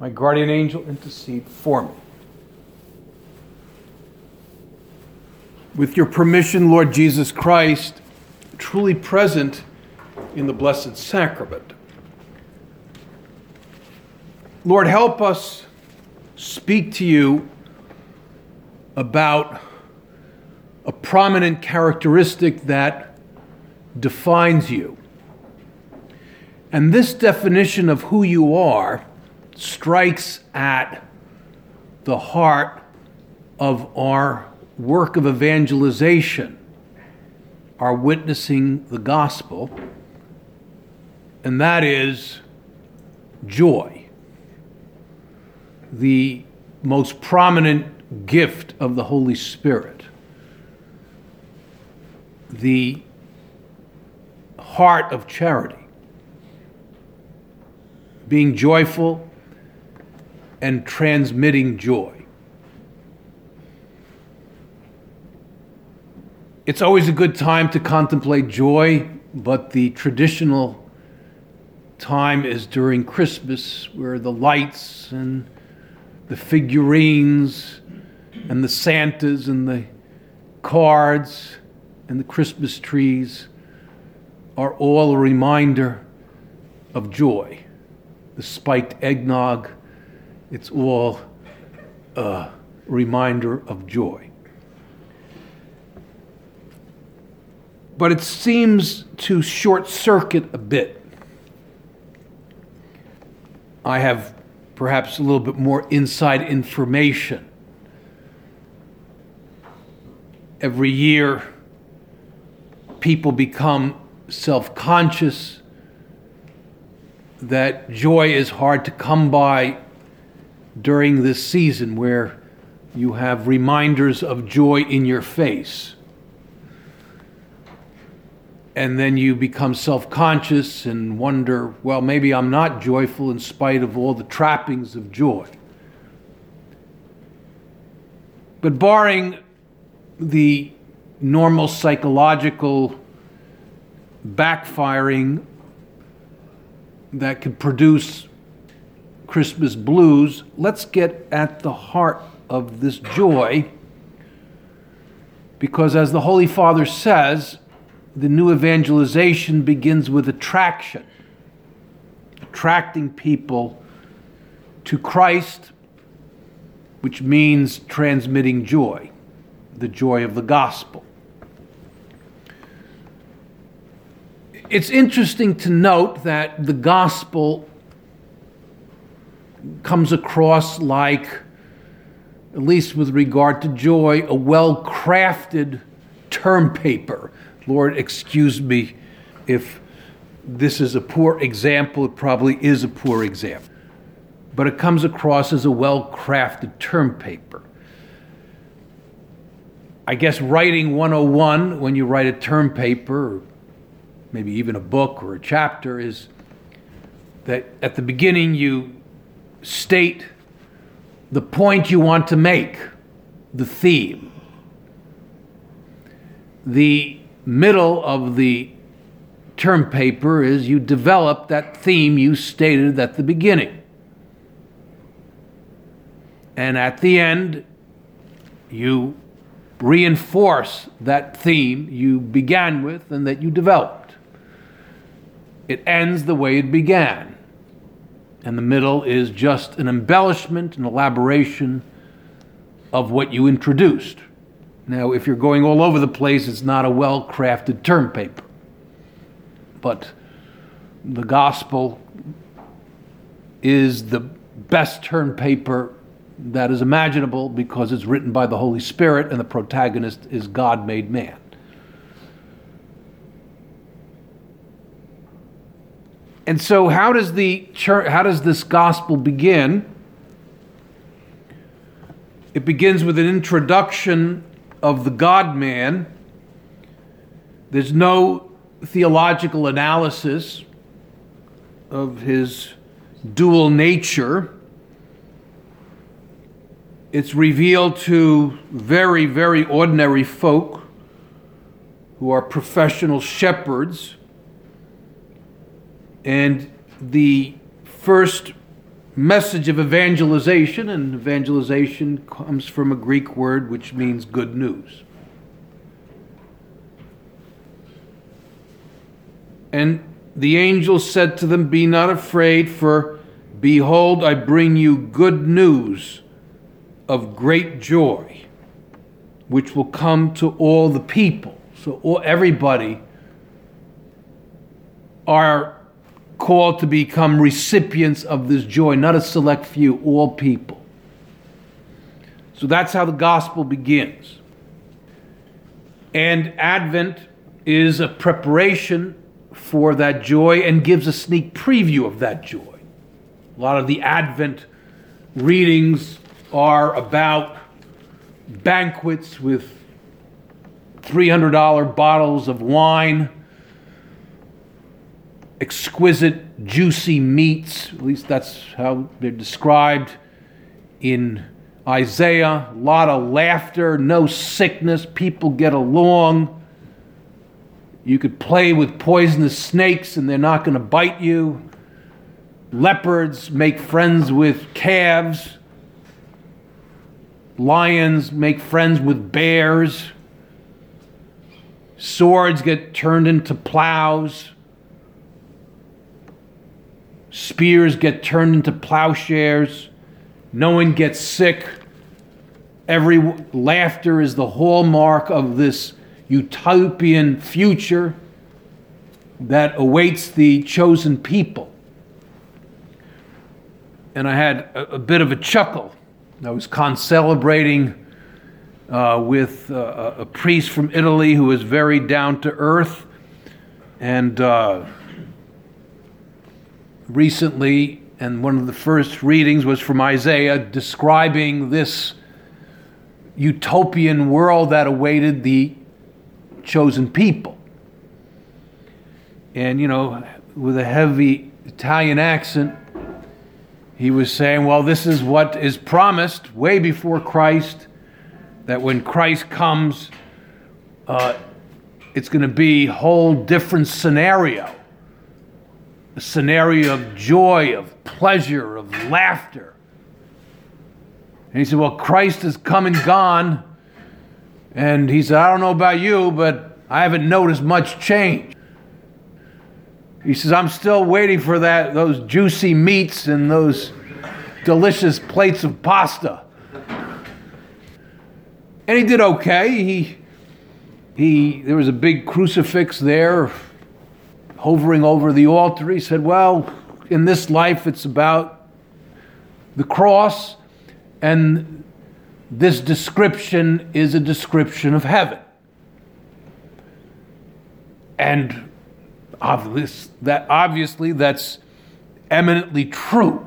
my 0.00 0.08
guardian 0.08 0.48
angel, 0.48 0.82
intercede 0.88 1.46
for 1.46 1.82
me. 1.82 1.90
With 5.74 5.94
your 5.94 6.06
permission, 6.06 6.70
Lord 6.70 6.90
Jesus 6.90 7.30
Christ, 7.30 8.00
truly 8.56 8.94
present 8.94 9.62
in 10.34 10.46
the 10.46 10.54
Blessed 10.54 10.96
Sacrament. 10.96 11.74
Lord, 14.64 14.86
help 14.86 15.20
us 15.20 15.66
speak 16.34 16.94
to 16.94 17.04
you 17.04 17.46
about 18.96 19.60
a 20.86 20.92
prominent 20.92 21.60
characteristic 21.60 22.62
that 22.62 23.18
defines 23.98 24.70
you. 24.70 24.96
And 26.72 26.94
this 26.94 27.12
definition 27.12 27.90
of 27.90 28.04
who 28.04 28.22
you 28.22 28.54
are 28.56 29.04
strikes 29.60 30.40
at 30.54 31.06
the 32.04 32.18
heart 32.18 32.82
of 33.58 33.94
our 33.96 34.46
work 34.78 35.16
of 35.16 35.26
evangelization, 35.26 36.58
our 37.78 37.94
witnessing 37.94 38.86
the 38.86 38.98
gospel, 38.98 39.70
and 41.44 41.60
that 41.60 41.84
is 41.84 42.40
joy, 43.46 44.08
the 45.92 46.42
most 46.82 47.20
prominent 47.20 48.26
gift 48.26 48.72
of 48.80 48.96
the 48.96 49.04
Holy 49.04 49.34
Spirit, 49.34 50.04
the 52.48 53.02
heart 54.58 55.12
of 55.12 55.26
charity. 55.26 55.76
Being 58.26 58.56
joyful 58.56 59.29
and 60.60 60.86
transmitting 60.86 61.78
joy. 61.78 62.24
It's 66.66 66.82
always 66.82 67.08
a 67.08 67.12
good 67.12 67.34
time 67.34 67.70
to 67.70 67.80
contemplate 67.80 68.48
joy, 68.48 69.08
but 69.34 69.70
the 69.70 69.90
traditional 69.90 70.88
time 71.98 72.44
is 72.44 72.66
during 72.66 73.04
Christmas, 73.04 73.92
where 73.94 74.18
the 74.18 74.32
lights 74.32 75.10
and 75.10 75.48
the 76.28 76.36
figurines 76.36 77.80
and 78.48 78.62
the 78.62 78.68
Santas 78.68 79.48
and 79.48 79.66
the 79.66 79.84
cards 80.62 81.56
and 82.08 82.20
the 82.20 82.24
Christmas 82.24 82.78
trees 82.78 83.48
are 84.56 84.74
all 84.74 85.14
a 85.14 85.18
reminder 85.18 86.04
of 86.94 87.10
joy. 87.10 87.64
The 88.36 88.42
spiked 88.42 89.02
eggnog 89.02 89.70
it's 90.50 90.70
all 90.70 91.20
a 92.16 92.50
reminder 92.86 93.62
of 93.68 93.86
joy. 93.86 94.30
But 97.96 98.12
it 98.12 98.20
seems 98.20 99.04
to 99.18 99.42
short 99.42 99.88
circuit 99.88 100.52
a 100.52 100.58
bit. 100.58 101.04
I 103.84 103.98
have 103.98 104.34
perhaps 104.74 105.18
a 105.18 105.22
little 105.22 105.40
bit 105.40 105.56
more 105.56 105.86
inside 105.90 106.42
information. 106.42 107.48
Every 110.60 110.90
year, 110.90 111.54
people 113.00 113.32
become 113.32 114.00
self 114.28 114.74
conscious 114.74 115.60
that 117.42 117.90
joy 117.90 118.32
is 118.32 118.50
hard 118.50 118.84
to 118.84 118.90
come 118.90 119.30
by 119.30 119.78
during 120.80 121.22
this 121.22 121.44
season 121.44 121.96
where 121.96 122.40
you 122.94 123.14
have 123.14 123.46
reminders 123.46 124.22
of 124.22 124.46
joy 124.46 124.82
in 124.82 125.04
your 125.04 125.22
face. 125.22 125.94
And 128.76 128.98
then 128.98 129.16
you 129.16 129.34
become 129.34 129.74
self 129.74 130.08
conscious 130.10 130.86
and 130.86 131.18
wonder, 131.18 131.74
well, 131.82 132.00
maybe 132.00 132.32
I'm 132.32 132.50
not 132.50 132.80
joyful 132.80 133.30
in 133.30 133.38
spite 133.38 133.82
of 133.82 133.98
all 133.98 134.14
the 134.14 134.24
trappings 134.24 134.96
of 134.96 135.10
joy. 135.10 135.46
But 138.60 138.78
barring 138.78 139.38
the 140.18 140.72
normal 141.20 141.68
psychological 141.68 142.98
backfiring 144.26 145.44
that 147.12 147.40
could 147.40 147.58
produce 147.58 148.26
Christmas 149.30 149.76
blues, 149.76 150.42
let's 150.58 150.84
get 150.84 151.28
at 151.30 151.60
the 151.60 151.72
heart 151.72 152.20
of 152.48 152.80
this 152.80 152.98
joy. 152.98 153.70
Because 155.60 155.94
as 155.94 156.10
the 156.10 156.22
Holy 156.22 156.48
Father 156.48 156.84
says, 156.84 157.58
the 158.16 158.28
new 158.28 158.52
evangelization 158.52 159.62
begins 159.62 160.10
with 160.10 160.28
attraction, 160.28 161.06
attracting 162.42 163.10
people 163.10 163.80
to 164.86 164.98
Christ, 164.98 165.70
which 167.00 167.22
means 167.22 167.78
transmitting 167.78 168.64
joy, 168.64 169.12
the 169.76 169.86
joy 169.86 170.24
of 170.24 170.34
the 170.34 170.42
gospel. 170.42 171.04
It's 174.68 174.90
interesting 174.90 175.54
to 175.58 175.70
note 175.70 176.24
that 176.24 176.66
the 176.66 176.72
gospel 176.72 177.69
comes 179.82 180.12
across 180.12 180.78
like, 180.78 181.26
at 182.52 182.62
least 182.62 182.96
with 182.96 183.10
regard 183.10 183.62
to 183.62 183.68
joy, 183.68 184.26
a 184.26 184.34
well 184.34 184.84
crafted 184.84 185.80
term 186.30 186.72
paper. 186.72 187.32
Lord, 187.66 187.96
excuse 187.96 188.60
me 188.60 188.96
if 189.46 189.80
this 190.44 190.80
is 190.80 190.94
a 190.94 191.00
poor 191.00 191.40
example, 191.40 192.04
it 192.04 192.16
probably 192.16 192.58
is 192.64 192.84
a 192.84 192.88
poor 192.88 193.24
example. 193.24 193.68
But 194.54 194.66
it 194.66 194.78
comes 194.78 195.04
across 195.04 195.52
as 195.52 195.64
a 195.64 195.70
well 195.70 196.10
crafted 196.12 196.78
term 196.78 197.14
paper. 197.14 197.62
I 200.06 200.14
guess 200.16 200.40
writing 200.40 200.96
101, 200.96 201.80
when 201.80 201.94
you 201.94 202.04
write 202.04 202.26
a 202.26 202.32
term 202.32 202.70
paper, 202.70 203.36
or 203.36 203.42
maybe 204.32 204.52
even 204.52 204.74
a 204.74 204.80
book 204.80 205.22
or 205.22 205.34
a 205.34 205.40
chapter, 205.40 206.00
is 206.00 206.28
that 207.44 207.66
at 207.80 207.94
the 207.94 208.02
beginning 208.02 208.54
you 208.54 208.99
state 209.62 210.26
the 211.32 211.42
point 211.42 211.90
you 211.90 212.00
want 212.00 212.26
to 212.28 212.36
make, 212.36 212.78
the 213.54 213.64
theme. 213.64 214.32
The 216.66 217.20
middle 217.46 218.04
of 218.04 218.36
the 218.36 218.70
term 219.56 219.90
paper 219.90 220.42
is 220.42 220.68
you 220.68 220.80
develop 220.80 221.48
that 221.48 221.76
theme 221.76 222.18
you 222.18 222.34
stated 222.34 222.98
at 222.98 223.16
the 223.16 223.22
beginning. 223.22 223.82
And 226.56 226.76
at 226.76 227.00
the 227.00 227.18
end, 227.18 227.64
you 228.70 229.14
reinforce 229.80 230.88
that 231.00 231.36
theme 231.36 231.88
you 231.90 232.20
began 232.20 232.82
with 232.82 233.10
and 233.10 233.26
that 233.26 233.42
you 233.42 233.50
developed. 233.50 234.14
It 235.68 235.82
ends 235.86 236.24
the 236.24 236.34
way 236.34 236.58
it 236.58 236.70
began 236.70 237.36
and 238.44 238.56
the 238.56 238.62
middle 238.62 239.02
is 239.02 239.30
just 239.30 239.78
an 239.78 239.88
embellishment, 239.88 240.76
an 240.76 240.84
elaboration 240.84 241.82
of 242.92 243.10
what 243.10 243.32
you 243.32 243.46
introduced. 243.46 244.18
Now, 244.86 245.12
if 245.12 245.26
you're 245.26 245.36
going 245.36 245.64
all 245.64 245.82
over 245.82 245.98
the 245.98 246.08
place, 246.08 246.48
it's 246.48 246.62
not 246.62 246.84
a 246.84 246.90
well 246.90 247.26
crafted 247.28 247.82
term 247.82 248.10
paper. 248.10 248.42
But 249.80 250.10
the 251.04 251.22
gospel 251.22 252.00
is 253.62 254.06
the 254.06 254.20
best 254.20 255.02
term 255.02 255.36
paper 255.36 255.94
that 256.38 256.70
is 256.70 256.80
imaginable 256.80 257.48
because 257.48 257.92
it's 257.92 258.04
written 258.04 258.32
by 258.32 258.46
the 258.46 258.56
Holy 258.56 258.80
Spirit 258.80 259.30
and 259.30 259.38
the 259.38 259.44
protagonist 259.44 260.26
is 260.30 260.46
God 260.46 260.86
made 260.86 261.10
man. 261.10 261.38
And 266.50 266.60
so, 266.60 266.88
how 266.88 267.12
does 267.12 267.34
the 267.34 267.68
church, 267.74 268.08
how 268.08 268.24
does 268.24 268.42
this 268.42 268.64
gospel 268.64 269.16
begin? 269.16 269.86
it 272.54 272.64
begins 272.64 273.04
with 273.04 273.18
an 273.18 273.26
introduction 273.26 274.42
of 274.82 275.04
the 275.04 275.10
God 275.10 275.56
man. 275.56 276.06
There's 277.70 277.92
no 277.92 278.50
theological 278.84 279.66
analysis 279.66 280.64
of 281.90 282.22
his 282.22 282.70
dual 283.34 283.70
nature. 283.70 284.52
It's 287.12 287.34
revealed 287.34 287.96
to 287.98 288.58
very, 288.70 289.26
very 289.26 289.64
ordinary 289.64 290.24
folk 290.24 290.82
who 292.18 292.30
are 292.30 292.42
professional 292.42 293.20
shepherds. 293.20 294.16
And 296.24 296.70
the 297.00 297.54
first 297.84 298.52
message 299.16 299.68
of 299.68 299.78
evangelization, 299.78 300.88
and 300.88 301.14
evangelization 301.14 302.26
comes 302.26 302.66
from 302.66 302.92
a 302.92 302.96
Greek 302.96 303.36
word 303.36 303.70
which 303.70 303.92
means 303.92 304.24
good 304.24 304.54
news. 304.54 305.02
And 309.72 310.02
the 310.34 310.56
angel 310.56 310.98
said 310.98 311.36
to 311.38 311.46
them, 311.46 311.68
Be 311.68 311.86
not 311.86 312.10
afraid, 312.10 312.68
for 312.68 313.20
behold, 313.60 314.24
I 314.24 314.34
bring 314.34 314.76
you 314.76 314.96
good 314.96 315.46
news 315.46 316.22
of 317.08 317.36
great 317.36 317.80
joy, 317.80 318.46
which 319.48 319.74
will 319.74 319.84
come 319.84 320.32
to 320.34 320.50
all 320.52 320.88
the 320.88 321.00
people. 321.00 321.58
So, 321.82 322.00
all, 322.02 322.20
everybody 322.24 323.00
are 325.26 325.79
called 326.50 326.80
to 326.80 326.86
become 326.88 327.40
recipients 327.40 328.24
of 328.24 328.48
this 328.48 328.64
joy, 328.64 328.96
not 328.96 329.14
a 329.14 329.20
select 329.20 329.64
few, 329.64 330.02
all 330.02 330.32
people. 330.32 330.84
So 332.54 332.66
that's 332.66 332.92
how 332.92 333.04
the 333.04 333.12
gospel 333.12 333.62
begins. 333.62 334.40
And 336.12 336.52
Advent 336.58 337.20
is 337.64 338.00
a 338.00 338.08
preparation 338.08 339.14
for 339.52 339.94
that 339.94 340.24
joy 340.24 340.58
and 340.58 340.82
gives 340.82 341.06
a 341.06 341.12
sneak 341.12 341.54
preview 341.54 342.04
of 342.04 342.18
that 342.18 342.42
joy. 342.42 342.80
A 343.56 343.60
lot 343.60 343.78
of 343.78 343.86
the 343.86 344.02
Advent 344.02 344.66
readings 345.36 346.18
are 346.52 346.96
about 346.96 347.58
banquets 348.48 349.38
with 349.38 349.70
$300 351.02 351.94
bottles 351.94 352.48
of 352.48 352.60
wine 352.60 353.28
exquisite, 355.60 356.64
juicy 356.64 357.20
meats. 357.20 357.92
At 357.92 358.02
least 358.02 358.28
that's 358.28 358.64
how 358.76 359.08
they're 359.20 359.30
described 359.30 360.12
in 361.00 361.44
Isaiah. 361.86 362.68
A 362.72 362.76
lot 362.76 363.08
of 363.08 363.30
laughter, 363.30 363.98
no 363.98 364.26
sickness, 364.26 365.06
people 365.14 365.50
get 365.50 365.74
along. 365.74 366.56
You 368.04 368.18
could 368.18 368.38
play 368.38 368.72
with 368.72 368.98
poisonous 368.98 369.58
snakes 369.58 370.16
and 370.16 370.28
they're 370.28 370.38
not 370.38 370.64
going 370.64 370.74
to 370.74 370.80
bite 370.80 371.20
you. 371.20 371.68
Leopards 372.72 373.50
make 373.50 373.78
friends 373.78 374.32
with 374.32 374.72
calves. 374.74 375.58
Lions 377.58 378.32
make 378.32 378.60
friends 378.60 379.00
with 379.00 379.32
bears. 379.32 380.12
Swords 381.98 382.62
get 382.62 382.94
turned 382.94 383.28
into 383.28 383.54
plows. 383.54 384.52
Spears 387.30 387.96
get 387.96 388.22
turned 388.22 388.54
into 388.56 388.72
plowshares. 388.72 389.88
No 390.52 390.70
one 390.72 390.92
gets 390.92 391.20
sick. 391.20 391.66
Every 392.88 393.18
laughter 393.52 394.20
is 394.20 394.34
the 394.34 394.48
hallmark 394.48 395.30
of 395.30 395.56
this 395.56 395.92
utopian 396.28 397.40
future 397.40 398.14
that 399.38 399.74
awaits 399.76 400.28
the 400.28 400.62
chosen 400.64 401.16
people. 401.16 401.72
And 404.14 404.28
I 404.28 404.34
had 404.34 404.68
a, 404.74 404.94
a 404.94 404.98
bit 404.98 405.20
of 405.20 405.30
a 405.30 405.36
chuckle. 405.36 405.94
I 406.44 406.50
was 406.50 406.66
concelebrating 406.66 407.94
uh, 408.88 409.22
with 409.24 409.70
uh, 409.70 410.14
a 410.18 410.26
priest 410.26 410.70
from 410.70 410.90
Italy 410.92 411.34
who 411.34 411.44
was 411.44 411.62
very 411.62 412.00
down 412.00 412.40
to 412.40 412.50
earth. 412.50 413.06
And 414.00 414.40
uh, 414.40 414.86
recently, 417.14 418.02
and 418.18 418.42
one 418.42 418.58
of 418.58 418.66
the 418.66 418.72
first 418.72 419.22
readings 419.22 419.64
was 419.64 419.80
from 419.80 420.00
Isaiah 420.00 420.58
describing 420.58 421.70
this 421.70 422.14
utopian 423.36 424.30
world 424.30 424.70
that 424.70 424.86
awaited 424.86 425.42
the 425.42 425.74
chosen 426.62 427.10
people. 427.10 427.56
And, 429.54 429.80
you 429.80 429.88
know, 429.88 430.26
with 430.54 430.76
a 430.76 430.84
heavy 430.84 431.50
Italian 431.64 432.18
accent, 432.18 432.76
he 433.96 434.10
was 434.10 434.32
saying, 434.32 434.64
well, 434.64 434.82
this 434.82 435.06
is 435.06 435.22
what 435.22 435.56
is 435.56 435.76
promised 435.76 436.54
way 436.54 436.78
before 436.78 437.20
Christ, 437.20 437.86
that 438.66 438.80
when 438.80 439.02
Christ 439.02 439.50
comes, 439.50 440.10
uh, 441.06 441.34
it's 442.14 442.28
going 442.28 442.42
to 442.42 442.48
be 442.48 442.86
a 442.86 442.92
whole 442.92 443.34
different 443.34 443.86
scenario 443.88 444.74
a 446.16 446.20
scenario 446.20 446.94
of 446.94 447.14
joy, 447.14 447.76
of 447.76 448.02
pleasure, 448.04 448.76
of 448.76 448.90
laughter. 449.04 449.74
And 451.52 451.58
he 451.58 451.64
said, 451.64 451.78
Well, 451.78 451.96
Christ 451.96 452.42
has 452.42 452.56
come 452.56 452.86
and 452.86 452.96
gone. 453.04 453.64
And 454.72 455.10
he 455.10 455.22
said, 455.22 455.36
I 455.36 455.50
don't 455.50 455.60
know 455.60 455.70
about 455.70 455.98
you, 455.98 456.30
but 456.30 456.78
I 456.88 457.02
haven't 457.02 457.28
noticed 457.28 457.62
much 457.62 457.98
change. 457.98 458.54
He 460.24 460.34
says, 460.34 460.52
I'm 460.52 460.68
still 460.68 461.04
waiting 461.04 461.40
for 461.40 461.60
that, 461.60 461.94
those 461.94 462.20
juicy 462.26 462.74
meats 462.74 463.26
and 463.26 463.50
those 463.50 463.92
delicious 464.64 465.18
plates 465.18 465.64
of 465.64 465.82
pasta. 465.82 466.44
And 468.86 468.98
he 468.98 469.04
did 469.04 469.20
okay. 469.20 469.82
He, 469.82 470.18
he, 471.16 471.62
there 471.62 471.76
was 471.76 471.88
a 471.88 471.92
big 471.92 472.26
crucifix 472.26 472.98
there 472.98 473.50
hovering 474.60 475.04
over 475.04 475.32
the 475.32 475.46
altar, 475.46 475.90
he 475.90 476.00
said, 476.00 476.22
Well, 476.22 476.72
in 477.08 477.24
this 477.24 477.50
life 477.50 477.86
it's 477.86 478.04
about 478.04 478.68
the 479.76 479.84
cross, 479.84 480.56
and 481.22 481.84
this 482.50 482.80
description 482.80 483.90
is 483.94 484.14
a 484.14 484.20
description 484.20 484.94
of 484.94 485.04
heaven. 485.04 485.38
And 488.18 488.70
obvious, 489.40 490.10
that, 490.22 490.46
obviously 490.50 491.12
that's 491.12 491.58
eminently 492.30 492.84
true. 492.86 493.46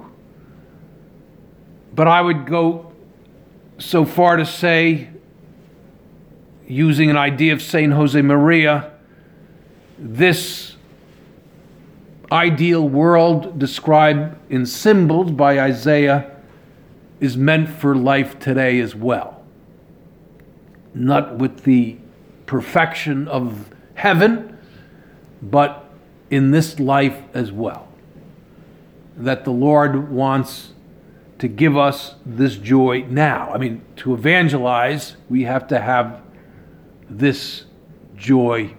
But 1.93 2.08
I 2.08 2.22
would 2.22 2.46
go 2.48 2.91
so 3.77 4.05
far 4.05 4.38
to 4.38 4.46
say, 4.46 5.10
using 6.67 7.10
an 7.10 7.17
idea 7.17 7.53
of 7.53 7.62
St. 7.62 7.91
Josemaria, 7.93 8.91
this 10.00 10.75
ideal 12.32 12.88
world 12.88 13.60
described 13.60 14.36
in 14.50 14.65
symbols 14.65 15.32
by 15.32 15.60
Isaiah 15.60 16.32
is 17.20 17.38
meant 17.38 17.70
for 17.70 17.96
life 17.96 18.39
today 18.39 18.80
as 18.80 18.96
well. 18.96 19.44
Not 20.94 21.38
with 21.38 21.63
the 21.63 21.98
perfection 22.46 23.27
of 23.27 23.70
heaven, 23.96 24.58
but 25.42 25.89
in 26.30 26.51
this 26.51 26.80
life 26.80 27.22
as 27.34 27.51
well. 27.51 27.88
That 29.15 29.44
the 29.44 29.51
Lord 29.51 30.12
wants 30.12 30.74
to 31.39 31.48
give 31.48 31.77
us 31.77 32.15
this 32.25 32.56
joy 32.56 33.06
now. 33.10 33.51
I 33.53 33.58
mean, 33.58 33.84
to 33.98 34.13
evangelize, 34.13 35.18
we 35.30 35.44
have 35.44 35.68
to 35.68 35.80
have 35.80 36.22
this 37.10 37.65
joy 38.15 38.75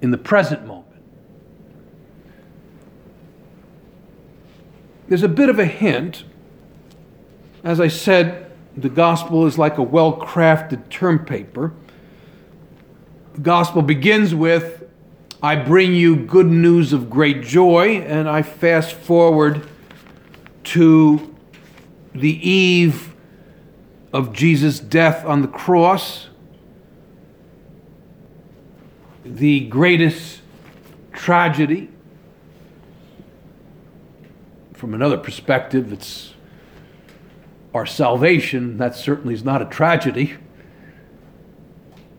in 0.00 0.10
the 0.10 0.18
present 0.18 0.66
moment. 0.66 0.83
There's 5.08 5.22
a 5.22 5.28
bit 5.28 5.48
of 5.48 5.58
a 5.58 5.66
hint. 5.66 6.24
As 7.62 7.80
I 7.80 7.88
said, 7.88 8.52
the 8.76 8.88
gospel 8.88 9.46
is 9.46 9.58
like 9.58 9.78
a 9.78 9.82
well 9.82 10.18
crafted 10.18 10.88
term 10.88 11.24
paper. 11.24 11.72
The 13.34 13.40
gospel 13.40 13.82
begins 13.82 14.34
with, 14.34 14.84
I 15.42 15.56
bring 15.56 15.94
you 15.94 16.16
good 16.16 16.46
news 16.46 16.92
of 16.92 17.10
great 17.10 17.42
joy, 17.42 17.98
and 17.98 18.28
I 18.28 18.42
fast 18.42 18.94
forward 18.94 19.68
to 20.64 21.34
the 22.14 22.48
eve 22.48 23.14
of 24.12 24.32
Jesus' 24.32 24.78
death 24.78 25.24
on 25.24 25.42
the 25.42 25.48
cross, 25.48 26.28
the 29.24 29.60
greatest 29.60 30.40
tragedy 31.12 31.90
from 34.84 34.92
another 34.92 35.16
perspective, 35.16 35.94
it's 35.94 36.34
our 37.72 37.86
salvation, 37.86 38.76
that 38.76 38.94
certainly 38.94 39.32
is 39.32 39.42
not 39.42 39.62
a 39.62 39.64
tragedy, 39.64 40.34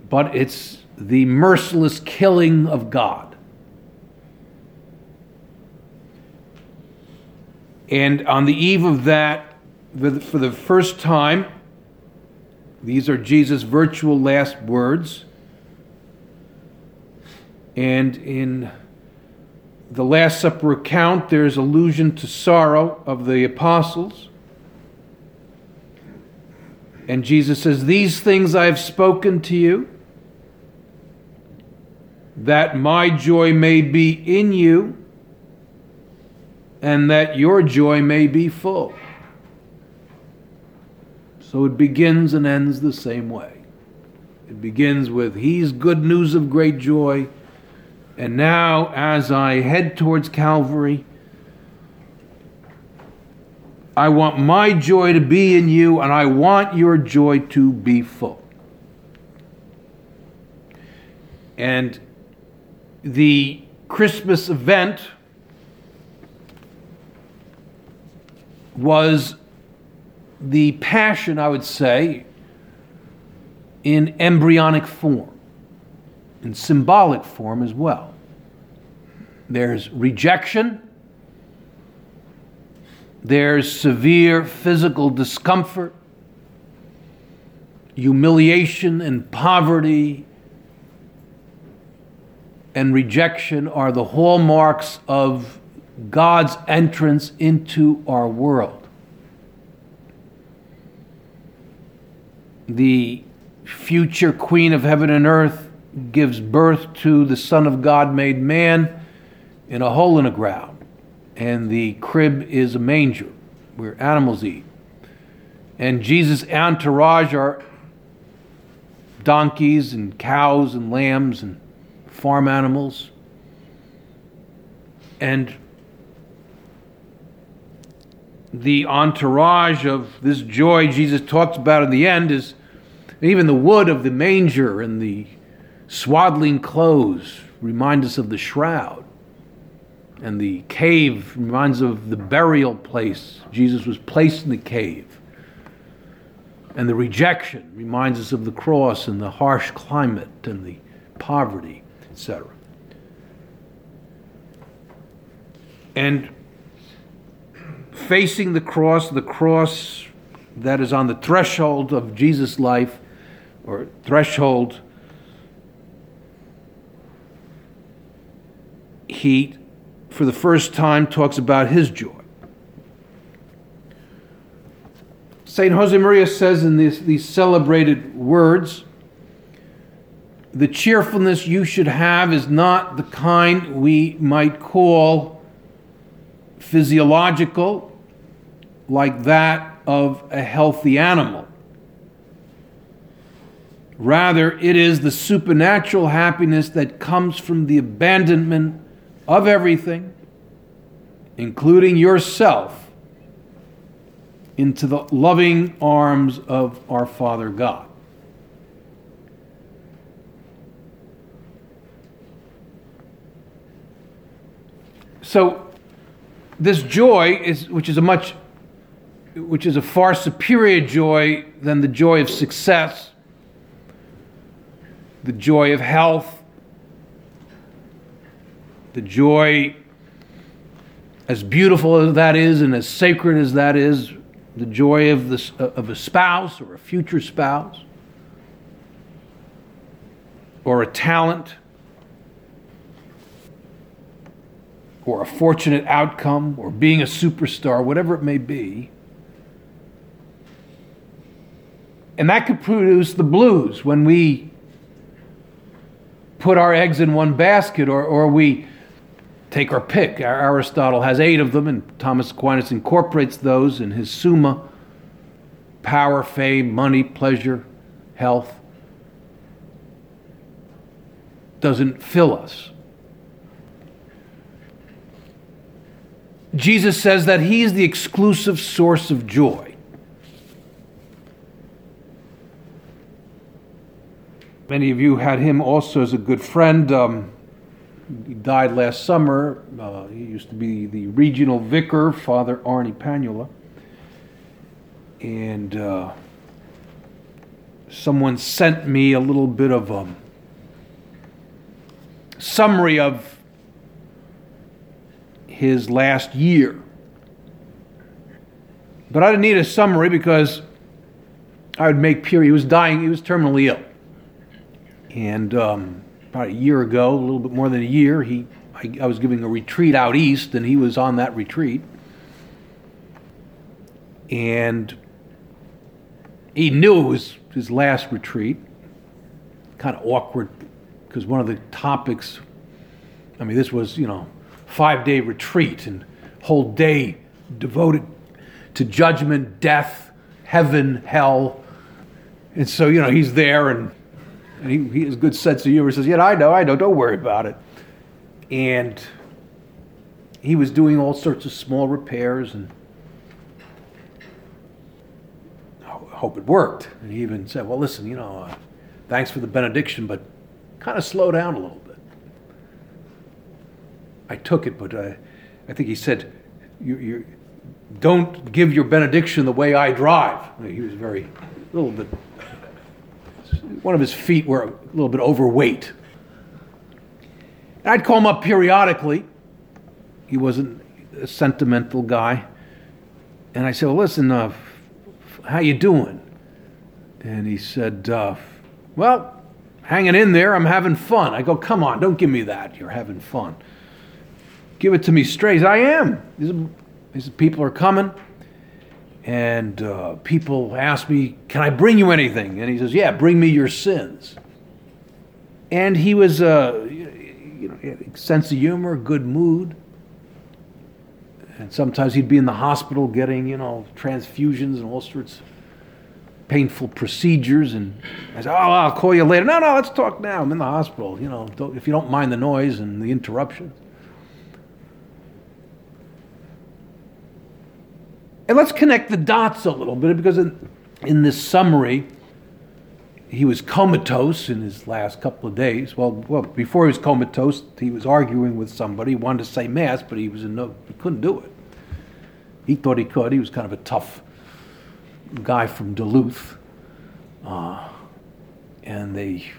but 0.10 0.36
it's 0.36 0.80
the 0.98 1.26
merciless 1.26 2.00
killing 2.00 2.66
of 2.66 2.90
God. 2.90 3.36
And 7.88 8.28
on 8.28 8.46
the 8.46 8.56
eve 8.56 8.84
of 8.84 9.04
that, 9.04 9.54
for 9.96 10.40
the 10.40 10.52
first 10.52 11.00
time, 11.00 11.46
these 12.82 13.08
are 13.10 13.18
Jesus' 13.18 13.62
virtual 13.62 14.20
last 14.20 14.60
words. 14.64 15.26
And 17.76 18.18
in 18.18 18.72
the 19.90 20.04
Last 20.04 20.42
Supper 20.42 20.72
account, 20.72 21.30
there's 21.30 21.58
allusion 21.58 22.16
to 22.16 22.28
sorrow 22.28 23.04
of 23.06 23.26
the 23.26 23.44
apostles. 23.44 24.30
And 27.08 27.24
Jesus 27.24 27.62
says, 27.62 27.86
These 27.86 28.20
things 28.20 28.56
I 28.56 28.66
have 28.66 28.80
spoken 28.80 29.42
to 29.42 29.56
you, 29.56 29.90
that 32.36 32.78
my 32.78 33.10
joy 33.10 33.54
may 33.54 33.82
be 33.82 34.12
in 34.12 34.52
you, 34.52 34.98
and 36.82 37.10
that 37.10 37.38
your 37.38 37.62
joy 37.62 38.02
may 38.02 38.28
be 38.28 38.50
full. 38.50 38.94
So 41.40 41.66
it 41.66 41.78
begins 41.78 42.34
and 42.34 42.46
ends 42.46 42.82
the 42.82 42.92
same 42.92 43.30
way. 43.30 43.62
It 44.50 44.62
begins 44.62 45.10
with, 45.10 45.36
He's 45.36 45.72
good 45.72 46.04
news 46.04 46.36
of 46.36 46.50
great 46.50 46.80
joy. 46.80 47.28
And 48.18 48.38
now, 48.38 48.94
as 48.96 49.32
I 49.32 49.62
head 49.62 49.98
towards 49.98 50.30
Calvary, 50.30 51.04
I 53.98 54.10
want 54.10 54.40
my 54.40 54.74
joy 54.74 55.14
to 55.14 55.20
be 55.20 55.56
in 55.56 55.70
you, 55.70 56.02
and 56.02 56.12
I 56.12 56.26
want 56.26 56.78
your 56.78 56.98
joy 56.98 57.40
to 57.40 57.72
be 57.72 58.02
full. 58.02 58.42
And 61.58 62.00
the 63.04 63.64
Christmas 63.88 64.50
event 64.50 65.00
was 68.76 69.36
the 70.42 70.74
passion, 70.74 71.40
I 71.40 71.48
would 71.48 71.64
say, 71.64 72.26
in 73.84 74.16
embryonic 74.20 74.86
form, 74.86 75.35
in 76.44 76.54
symbolic 76.54 77.24
form 77.24 77.64
as 77.64 77.74
well. 77.74 78.14
There's 79.50 79.90
rejection, 79.90 80.82
there's 83.24 83.72
severe 83.72 84.44
physical 84.44 85.10
discomfort, 85.10 85.94
humiliation 87.96 89.02
and 89.02 89.30
poverty 89.32 90.26
and 92.76 92.94
rejection 92.94 93.70
are 93.70 93.92
the 93.94 94.04
hallmarks 94.04 95.00
of 95.08 95.60
God's 96.10 96.58
entrance 96.68 97.32
into 97.40 98.04
our 98.06 98.28
world. 98.28 98.86
The 102.68 103.24
future 103.64 104.34
Queen 104.34 104.74
of 104.74 104.84
heaven 104.84 105.10
and 105.10 105.26
earth 105.26 105.65
gives 106.12 106.40
birth 106.40 106.94
to 106.94 107.26
the 107.26 107.38
Son 107.38 107.68
of 107.68 107.82
God 107.82 108.14
made 108.14 108.42
man 108.42 109.06
in 109.70 109.82
a 109.82 109.90
hole 109.92 110.18
in 110.18 110.26
the 110.26 110.32
ground, 110.32 110.86
and 111.36 111.70
the 111.70 111.94
crib 111.94 112.44
is 112.44 112.76
a 112.76 112.80
manger 112.80 113.32
where 113.76 114.02
animals 114.02 114.44
eat. 114.44 114.64
And 115.78 116.02
Jesus' 116.02 116.44
entourage 116.50 117.34
are 117.34 117.64
donkeys 119.24 119.94
and 119.94 120.18
cows 120.18 120.76
and 120.76 120.92
lambs 120.92 121.42
and 121.42 121.60
farm 122.08 122.48
animals. 122.48 123.10
And 125.20 125.54
the 128.54 128.86
entourage 128.86 129.86
of 129.86 130.14
this 130.22 130.42
joy 130.42 130.88
Jesus 130.88 131.22
talks 131.22 131.58
about 131.58 131.84
in 131.84 131.90
the 131.90 132.08
end 132.08 132.32
is 132.32 132.54
even 133.22 133.48
the 133.48 133.56
wood 133.56 133.90
of 133.90 134.04
the 134.04 134.12
manger 134.12 134.82
and 134.82 135.02
the 135.02 135.28
swaddling 135.88 136.60
clothes 136.60 137.40
remind 137.62 138.06
us 138.06 138.18
of 138.18 138.30
the 138.30 138.38
shroud. 138.38 139.04
And 140.22 140.40
the 140.40 140.62
cave 140.70 141.36
reminds 141.36 141.82
of 141.82 142.10
the 142.10 142.16
burial 142.16 142.76
place. 142.76 143.42
Jesus 143.52 143.86
was 143.86 143.98
placed 143.98 144.46
in 144.46 144.52
the 144.52 144.58
cave. 144.58 145.20
And 146.76 146.90
the 146.90 146.96
rejection 146.96 147.72
reminds 147.76 148.20
us 148.20 148.32
of 148.32 148.46
the 148.46 148.52
cross 148.52 149.08
and 149.08 149.22
the 149.22 149.32
harsh 149.32 149.72
climate 149.72 150.30
and 150.44 150.66
the 150.66 150.78
poverty, 151.20 151.84
etc. 152.12 152.48
And 155.96 156.30
facing 157.92 158.54
the 158.54 158.62
cross, 158.62 159.10
the 159.10 159.22
cross 159.22 160.06
that 160.58 160.80
is 160.82 160.92
on 160.92 161.08
the 161.08 161.16
threshold 161.16 161.94
of 161.94 162.16
Jesus' 162.16 162.60
life, 162.60 163.00
or 163.66 163.88
threshold, 164.04 164.82
he, 169.08 169.56
for 170.10 170.26
the 170.26 170.34
first 170.34 170.74
time, 170.74 171.08
talks 171.08 171.38
about 171.38 171.70
his 171.70 171.90
joy. 171.90 172.12
St. 175.46 175.74
Josemaria 175.74 176.28
says 176.28 176.64
in 176.64 176.78
these, 176.78 177.02
these 177.06 177.28
celebrated 177.28 178.16
words 178.16 178.86
the 180.56 180.70
cheerfulness 180.70 181.46
you 181.46 181.66
should 181.66 181.88
have 181.88 182.32
is 182.32 182.48
not 182.48 182.96
the 182.96 183.04
kind 183.04 183.76
we 183.76 184.16
might 184.22 184.58
call 184.58 185.42
physiological, 186.60 187.92
like 188.88 189.24
that 189.24 189.82
of 189.86 190.24
a 190.32 190.42
healthy 190.42 190.98
animal. 190.98 191.46
Rather, 193.98 194.58
it 194.60 194.78
is 194.78 195.02
the 195.02 195.12
supernatural 195.12 196.08
happiness 196.08 196.70
that 196.70 197.00
comes 197.00 197.38
from 197.38 197.68
the 197.68 197.78
abandonment 197.78 198.82
of 199.28 199.48
everything, 199.48 200.14
including 201.38 201.98
yourself, 201.98 202.90
into 204.58 204.88
the 204.88 205.00
loving 205.12 205.76
arms 205.82 206.40
of 206.48 206.80
our 206.90 207.06
Father 207.06 207.50
God. 207.50 207.88
So, 215.22 215.70
this 216.60 216.84
joy 216.84 217.42
is, 217.44 217.70
which 217.70 217.90
is 217.90 217.98
a 217.98 218.02
much, 218.02 218.36
which 219.36 219.66
is 219.66 219.76
a 219.76 219.82
far 219.82 220.14
superior 220.14 220.80
joy 220.80 221.46
than 221.62 221.82
the 221.82 221.90
joy 221.90 222.22
of 222.22 222.30
success, 222.30 223.10
the 225.24 225.34
joy 225.34 225.74
of 225.74 225.82
health, 225.82 226.44
the 228.96 229.02
joy, 229.02 229.76
as 231.28 231.44
beautiful 231.44 231.98
as 231.98 232.14
that 232.14 232.38
is 232.38 232.62
and 232.62 232.74
as 232.74 232.88
sacred 232.88 233.38
as 233.38 233.52
that 233.52 233.76
is, 233.76 234.14
the 234.56 234.66
joy 234.66 235.12
of, 235.12 235.28
the, 235.28 235.52
uh, 235.60 235.66
of 235.76 235.90
a 235.90 235.96
spouse 235.96 236.62
or 236.62 236.74
a 236.74 236.80
future 236.80 237.20
spouse, 237.20 237.82
or 240.64 240.82
a 240.82 240.88
talent 240.88 241.56
or 245.06 245.22
a 245.22 245.26
fortunate 245.26 245.86
outcome 245.88 246.56
or 246.58 246.72
being 246.72 247.02
a 247.02 247.06
superstar, 247.06 247.84
whatever 247.84 248.16
it 248.16 248.24
may 248.24 248.38
be. 248.38 248.90
And 252.18 252.30
that 252.30 252.48
could 252.48 252.62
produce 252.62 253.14
the 253.14 253.26
blues 253.26 253.84
when 253.84 254.06
we 254.06 254.52
put 256.40 256.58
our 256.58 256.74
eggs 256.74 257.02
in 257.02 257.14
one 257.14 257.36
basket 257.36 257.90
or, 257.90 258.02
or 258.06 258.28
we 258.28 258.68
take 259.56 259.72
our 259.72 259.80
pick. 259.80 260.20
Aristotle 260.20 261.04
has 261.04 261.18
eight 261.18 261.40
of 261.40 261.54
them, 261.54 261.66
and 261.66 261.98
Thomas 261.98 262.30
Aquinas 262.32 262.72
incorporates 262.72 263.38
those 263.38 263.80
in 263.80 263.92
his 263.92 264.12
Summa 264.12 264.68
power, 265.82 266.24
fame, 266.24 266.74
money, 266.74 267.04
pleasure, 267.04 267.64
health. 268.16 268.54
Doesn't 271.62 272.04
fill 272.04 272.38
us. 272.38 272.72
Jesus 276.54 277.02
says 277.02 277.26
that 277.26 277.40
He 277.40 277.62
is 277.62 277.74
the 277.74 277.86
exclusive 277.86 278.60
source 278.60 279.10
of 279.10 279.26
joy. 279.26 279.76
Many 284.68 284.92
of 284.92 285.00
you 285.00 285.18
had 285.18 285.40
him 285.40 285.62
also 285.62 286.02
as 286.02 286.12
a 286.12 286.18
good 286.18 286.42
friend. 286.42 286.92
Um, 286.92 287.32
he 288.28 288.34
died 288.36 288.74
last 288.74 289.06
summer. 289.06 289.64
Uh, 289.80 290.08
he 290.08 290.20
used 290.20 290.50
to 290.50 290.56
be 290.56 290.86
the 290.86 291.08
regional 291.08 291.60
vicar, 291.60 292.12
Father 292.12 292.62
Arne 292.66 292.94
Panula. 292.94 293.50
and 295.22 295.76
uh, 295.76 296.12
someone 297.90 298.38
sent 298.38 298.88
me 298.88 299.14
a 299.14 299.20
little 299.20 299.48
bit 299.48 299.72
of 299.72 299.90
a 299.90 300.08
summary 302.38 303.00
of 303.00 303.40
his 305.48 305.90
last 305.90 306.36
year. 306.36 306.82
But 309.10 309.24
I 309.24 309.32
didn't 309.32 309.42
need 309.42 309.58
a 309.58 309.64
summary 309.64 310.10
because 310.10 310.62
I 311.78 311.88
would 311.88 311.98
make 311.98 312.24
pure. 312.24 312.44
He 312.44 312.52
was 312.52 312.66
dying, 312.66 313.02
he 313.02 313.10
was 313.10 313.22
terminally 313.22 313.68
ill. 313.68 313.80
And 315.10 315.56
um, 315.56 316.05
about 316.36 316.50
a 316.50 316.54
year 316.54 316.82
ago, 316.82 317.14
a 317.14 317.16
little 317.16 317.40
bit 317.40 317.54
more 317.54 317.70
than 317.70 317.80
a 317.80 317.86
year, 317.86 318.22
he, 318.22 318.46
I, 318.74 318.92
I 319.00 319.06
was 319.06 319.20
giving 319.20 319.42
a 319.42 319.48
retreat 319.48 319.96
out 319.96 320.18
east, 320.18 320.54
and 320.54 320.66
he 320.66 320.76
was 320.76 320.98
on 320.98 321.16
that 321.16 321.34
retreat. 321.34 321.82
And 324.30 324.98
he 326.54 326.72
knew 326.72 327.06
it 327.06 327.08
was 327.08 327.38
his 327.54 327.72
last 327.72 328.12
retreat. 328.12 328.58
Kind 329.78 329.96
of 329.96 330.06
awkward 330.06 330.50
because 331.08 331.26
one 331.26 331.40
of 331.40 331.48
the 331.48 331.56
topics, 331.72 332.42
I 333.40 333.46
mean, 333.46 333.56
this 333.56 333.72
was, 333.72 333.98
you 333.98 334.08
know, 334.08 334.28
five 334.66 335.06
day 335.06 335.22
retreat 335.22 335.88
and 335.88 336.04
whole 336.44 336.74
day 336.74 337.18
devoted 337.58 338.06
to 338.74 338.84
judgment, 338.84 339.62
death, 339.62 340.12
heaven, 340.44 340.98
hell. 341.06 341.64
And 342.56 342.70
so, 342.70 342.88
you 342.88 343.02
know, 343.02 343.10
he's 343.10 343.36
there 343.36 343.70
and, 343.70 343.92
and 344.62 344.72
he, 344.72 345.00
he 345.00 345.06
has 345.06 345.16
good 345.16 345.36
sense 345.36 345.66
of 345.66 345.72
humor. 345.72 345.90
He 345.90 345.96
says, 345.96 346.08
Yeah, 346.08 346.24
I 346.24 346.36
know, 346.36 346.54
I 346.54 346.64
know, 346.64 346.76
don't 346.76 346.96
worry 346.96 347.16
about 347.16 347.46
it. 347.46 347.56
And 348.52 349.02
he 350.42 350.56
was 350.56 350.72
doing 350.72 351.00
all 351.00 351.14
sorts 351.14 351.46
of 351.46 351.52
small 351.52 351.88
repairs 351.88 352.54
and 352.54 352.70
I 355.84 355.88
hope 355.88 356.38
it 356.38 356.46
worked. 356.46 356.90
And 357.02 357.12
he 357.12 357.22
even 357.22 357.48
said, 357.48 357.68
Well, 357.68 357.80
listen, 357.80 358.08
you 358.08 358.16
know, 358.16 358.48
uh, 358.50 358.56
thanks 359.10 359.32
for 359.32 359.40
the 359.40 359.48
benediction, 359.48 360.08
but 360.08 360.22
kind 360.80 360.98
of 360.98 361.04
slow 361.04 361.32
down 361.32 361.56
a 361.56 361.60
little 361.60 361.82
bit. 361.86 361.98
I 364.30 364.36
took 364.36 364.68
it, 364.68 364.78
but 364.78 364.94
uh, 364.94 365.14
I 365.68 365.74
think 365.74 365.90
he 365.90 365.96
said, 365.96 366.32
you, 366.80 366.98
you, 366.98 367.26
don't 368.00 368.52
give 368.52 368.74
your 368.74 368.84
benediction 368.84 369.46
the 369.46 369.52
way 369.52 369.74
I 369.74 369.92
drive. 369.92 370.46
He 370.64 370.82
was 370.82 370.94
very, 370.94 371.24
a 371.24 371.76
little 371.76 371.92
bit, 371.92 372.08
one 373.86 373.94
of 373.94 374.02
his 374.02 374.12
feet 374.16 374.48
were 374.48 374.64
a 374.64 374.74
little 374.94 375.10
bit 375.10 375.22
overweight. 375.22 375.94
And 377.84 377.94
I'd 377.94 378.04
call 378.04 378.18
him 378.18 378.26
up 378.26 378.42
periodically. 378.42 379.24
He 380.26 380.38
wasn't 380.38 380.82
a 381.22 381.28
sentimental 381.28 382.02
guy. 382.02 382.46
And 383.54 383.64
I 383.64 383.74
said, 383.74 383.86
well, 383.86 383.98
listen, 383.98 384.32
uh, 384.32 384.52
how 385.48 385.60
you 385.60 385.76
doing? 385.76 386.20
And 387.22 387.46
he 387.46 387.58
said, 387.58 388.10
uh, 388.10 388.38
well, 388.96 389.40
hanging 389.84 390.16
in 390.16 390.32
there. 390.32 390.56
I'm 390.56 390.66
having 390.66 390.96
fun. 390.96 391.36
I 391.36 391.44
go, 391.44 391.56
come 391.56 391.84
on, 391.84 392.00
don't 392.00 392.18
give 392.18 392.32
me 392.32 392.42
that. 392.42 392.78
You're 392.78 392.90
having 392.90 393.20
fun. 393.20 393.56
Give 394.80 394.96
it 394.96 395.04
to 395.04 395.12
me 395.12 395.24
straight. 395.24 395.64
I 395.64 395.78
am. 395.78 396.24
These, 397.14 397.30
people 397.30 397.64
are 397.64 397.70
coming. 397.70 398.10
And 399.26 399.82
uh, 399.82 400.16
people 400.24 400.76
ask 400.76 401.10
me, 401.10 401.36
can 401.48 401.64
I 401.64 401.72
bring 401.72 401.98
you 401.98 402.12
anything? 402.12 402.62
And 402.62 402.70
he 402.70 402.78
says, 402.78 402.94
yeah, 402.94 403.12
bring 403.12 403.40
me 403.40 403.48
your 403.48 403.68
sins. 403.68 404.36
And 405.72 405.98
he 405.98 406.14
was, 406.14 406.44
uh, 406.44 406.88
you 406.90 407.80
know, 407.84 407.98
sense 408.14 408.52
of 408.52 408.60
humor, 408.60 408.96
good 408.96 409.26
mood. 409.26 409.76
And 411.58 411.74
sometimes 411.74 412.14
he'd 412.14 412.28
be 412.28 412.38
in 412.38 412.46
the 412.46 412.54
hospital 412.54 413.08
getting, 413.08 413.48
you 413.48 413.58
know, 413.58 413.86
transfusions 413.96 414.76
and 414.76 414.86
all 414.86 415.02
sorts 415.02 415.42
painful 416.48 416.90
procedures. 416.90 417.74
And 417.74 418.00
I 418.36 418.42
said, 418.42 418.52
Oh, 418.52 418.56
I'll 418.56 418.92
call 418.92 419.16
you 419.16 419.24
later. 419.24 419.46
No, 419.46 419.60
no, 419.60 419.74
let's 419.74 419.90
talk 419.90 420.20
now. 420.20 420.42
I'm 420.42 420.52
in 420.52 420.58
the 420.58 420.66
hospital. 420.66 421.20
You 421.20 421.30
know, 421.30 421.48
if 421.76 421.88
you 421.88 421.94
don't 421.94 422.10
mind 422.10 422.32
the 422.32 422.38
noise 422.38 422.80
and 422.80 423.02
the 423.02 423.12
interruption. 423.12 423.74
And 428.48 428.58
let's 428.58 428.72
connect 428.72 429.10
the 429.10 429.18
dots 429.18 429.66
a 429.66 429.72
little 429.72 429.96
bit 429.96 430.18
because 430.18 430.38
in, 430.38 430.70
in 431.02 431.24
this 431.24 431.42
summary, 431.42 432.08
he 433.28 433.44
was 433.44 433.62
comatose 433.62 434.50
in 434.50 434.62
his 434.62 434.88
last 434.88 435.20
couple 435.20 435.50
of 435.50 435.56
days. 435.56 435.98
Well, 435.98 436.12
well, 436.12 436.44
before 436.44 436.86
he 436.86 436.88
was 436.88 436.98
comatose, 436.98 437.64
he 437.80 437.90
was 437.90 438.06
arguing 438.06 438.56
with 438.56 438.70
somebody. 438.70 439.12
He 439.12 439.16
wanted 439.16 439.46
to 439.46 439.52
say 439.52 439.68
mass, 439.68 440.04
but 440.04 440.18
he 440.18 440.30
was 440.30 440.44
in 440.44 440.56
no, 440.56 440.76
he 440.88 440.94
couldn't 440.94 441.22
do 441.22 441.40
it. 441.40 441.52
He 442.68 442.76
thought 442.76 442.98
he 442.98 443.06
could. 443.06 443.32
He 443.32 443.40
was 443.40 443.50
kind 443.50 443.66
of 443.66 443.74
a 443.74 443.84
tough 443.84 444.22
guy 445.44 445.68
from 445.68 445.94
Duluth, 445.94 446.58
uh, 447.46 447.90
and 448.84 449.16
they 449.16 449.52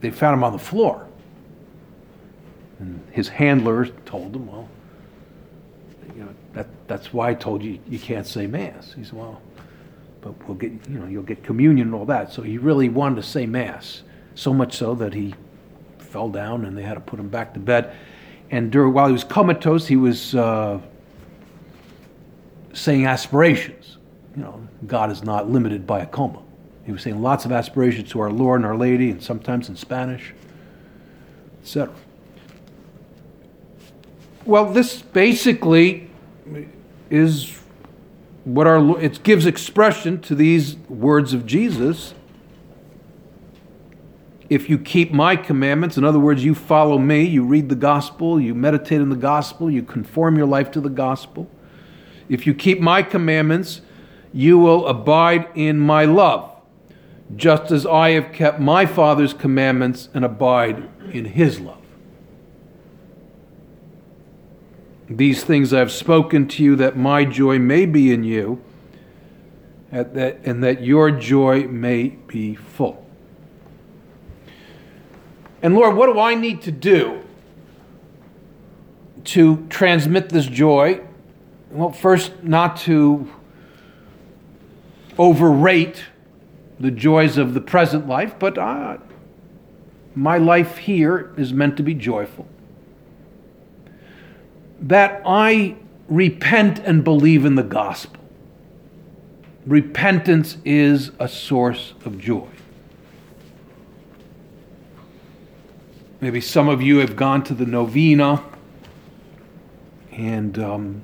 they 0.00 0.10
found 0.10 0.34
him 0.34 0.44
on 0.44 0.52
the 0.52 0.58
floor. 0.58 1.06
And 2.78 3.02
his 3.12 3.28
handler 3.28 3.86
told 4.06 4.34
him, 4.34 4.46
"Well, 4.46 4.68
you 6.14 6.24
know 6.24 6.34
that 6.52 6.66
that's 6.86 7.12
why 7.12 7.30
I 7.30 7.34
told 7.34 7.62
you 7.62 7.78
you 7.88 7.98
can't 7.98 8.26
say 8.26 8.46
mass." 8.46 8.92
He 8.92 9.04
said, 9.04 9.14
"Well, 9.14 9.40
but 10.20 10.34
we'll 10.46 10.56
get 10.56 10.72
you 10.88 10.98
know 10.98 11.06
you'll 11.06 11.22
get 11.22 11.42
communion 11.42 11.88
and 11.88 11.94
all 11.94 12.06
that." 12.06 12.32
So 12.32 12.42
he 12.42 12.58
really 12.58 12.88
wanted 12.88 13.16
to 13.16 13.22
say 13.22 13.46
mass, 13.46 14.02
so 14.34 14.52
much 14.52 14.76
so 14.76 14.94
that 14.96 15.14
he 15.14 15.34
fell 15.98 16.28
down 16.28 16.64
and 16.64 16.76
they 16.76 16.82
had 16.82 16.94
to 16.94 17.00
put 17.00 17.20
him 17.20 17.28
back 17.28 17.54
to 17.54 17.60
bed. 17.60 17.94
And 18.50 18.72
during, 18.72 18.92
while 18.92 19.06
he 19.06 19.12
was 19.12 19.22
comatose, 19.22 19.86
he 19.86 19.96
was 19.96 20.34
uh, 20.34 20.80
saying 22.72 23.06
aspirations. 23.06 23.98
You 24.36 24.42
know, 24.42 24.68
God 24.86 25.10
is 25.10 25.22
not 25.22 25.48
limited 25.48 25.86
by 25.86 26.00
a 26.00 26.06
coma. 26.06 26.42
He 26.84 26.92
was 26.92 27.02
saying 27.02 27.20
lots 27.20 27.44
of 27.44 27.52
aspirations 27.52 28.10
to 28.10 28.20
our 28.20 28.30
Lord 28.30 28.60
and 28.60 28.66
Our 28.66 28.76
Lady, 28.76 29.10
and 29.10 29.22
sometimes 29.22 29.68
in 29.68 29.76
Spanish, 29.76 30.34
etc. 31.62 31.94
Well, 34.50 34.66
this 34.66 35.00
basically 35.00 36.10
is 37.08 37.56
what 38.44 38.66
our 38.66 39.00
it 39.00 39.22
gives 39.22 39.46
expression 39.46 40.20
to 40.22 40.34
these 40.34 40.76
words 40.88 41.32
of 41.32 41.46
Jesus. 41.46 42.14
If 44.48 44.68
you 44.68 44.76
keep 44.78 45.12
my 45.12 45.36
commandments, 45.36 45.96
in 45.96 46.04
other 46.04 46.18
words, 46.18 46.44
you 46.44 46.56
follow 46.56 46.98
me, 46.98 47.22
you 47.22 47.44
read 47.44 47.68
the 47.68 47.76
gospel, 47.76 48.40
you 48.40 48.54
meditate 48.54 49.00
in 49.00 49.08
the 49.08 49.14
gospel, 49.14 49.70
you 49.70 49.84
conform 49.84 50.36
your 50.36 50.46
life 50.46 50.72
to 50.72 50.80
the 50.80 50.90
gospel 50.90 51.48
if 52.30 52.46
you 52.46 52.54
keep 52.54 52.80
my 52.80 53.02
commandments, 53.02 53.82
you 54.32 54.56
will 54.56 54.86
abide 54.86 55.48
in 55.56 55.80
my 55.80 56.04
love, 56.04 56.56
just 57.34 57.72
as 57.72 57.84
I 57.84 58.10
have 58.10 58.32
kept 58.32 58.60
my 58.60 58.86
Father's 58.86 59.34
commandments 59.34 60.08
and 60.14 60.24
abide 60.24 60.88
in 61.12 61.24
his 61.24 61.58
love. 61.58 61.79
These 65.10 65.44
things 65.44 65.74
I 65.74 65.80
have 65.80 65.90
spoken 65.90 66.46
to 66.48 66.62
you 66.62 66.76
that 66.76 66.96
my 66.96 67.24
joy 67.24 67.58
may 67.58 67.84
be 67.84 68.12
in 68.12 68.24
you, 68.24 68.62
and 69.90 70.62
that 70.62 70.82
your 70.82 71.10
joy 71.10 71.64
may 71.66 72.08
be 72.08 72.54
full. 72.54 73.04
And 75.62 75.74
Lord, 75.74 75.96
what 75.96 76.06
do 76.06 76.18
I 76.18 76.34
need 76.34 76.62
to 76.62 76.70
do 76.70 77.22
to 79.24 79.66
transmit 79.68 80.30
this 80.30 80.46
joy 80.46 81.02
well, 81.70 81.92
first, 81.92 82.42
not 82.42 82.76
to 82.78 83.30
overrate 85.18 86.04
the 86.80 86.90
joys 86.90 87.38
of 87.38 87.54
the 87.54 87.60
present 87.60 88.08
life, 88.08 88.34
but 88.38 88.58
uh, 88.58 88.96
my 90.14 90.38
life 90.38 90.78
here 90.78 91.32
is 91.36 91.52
meant 91.52 91.76
to 91.76 91.84
be 91.84 91.94
joyful. 91.94 92.48
That 94.80 95.22
I 95.24 95.76
repent 96.08 96.80
and 96.80 97.04
believe 97.04 97.44
in 97.44 97.54
the 97.54 97.62
gospel. 97.62 98.22
Repentance 99.66 100.56
is 100.64 101.12
a 101.18 101.28
source 101.28 101.94
of 102.04 102.18
joy. 102.18 102.48
Maybe 106.20 106.40
some 106.40 106.68
of 106.68 106.82
you 106.82 106.98
have 106.98 107.16
gone 107.16 107.44
to 107.44 107.54
the 107.54 107.66
novena 107.66 108.42
and 110.12 110.58
um, 110.58 111.02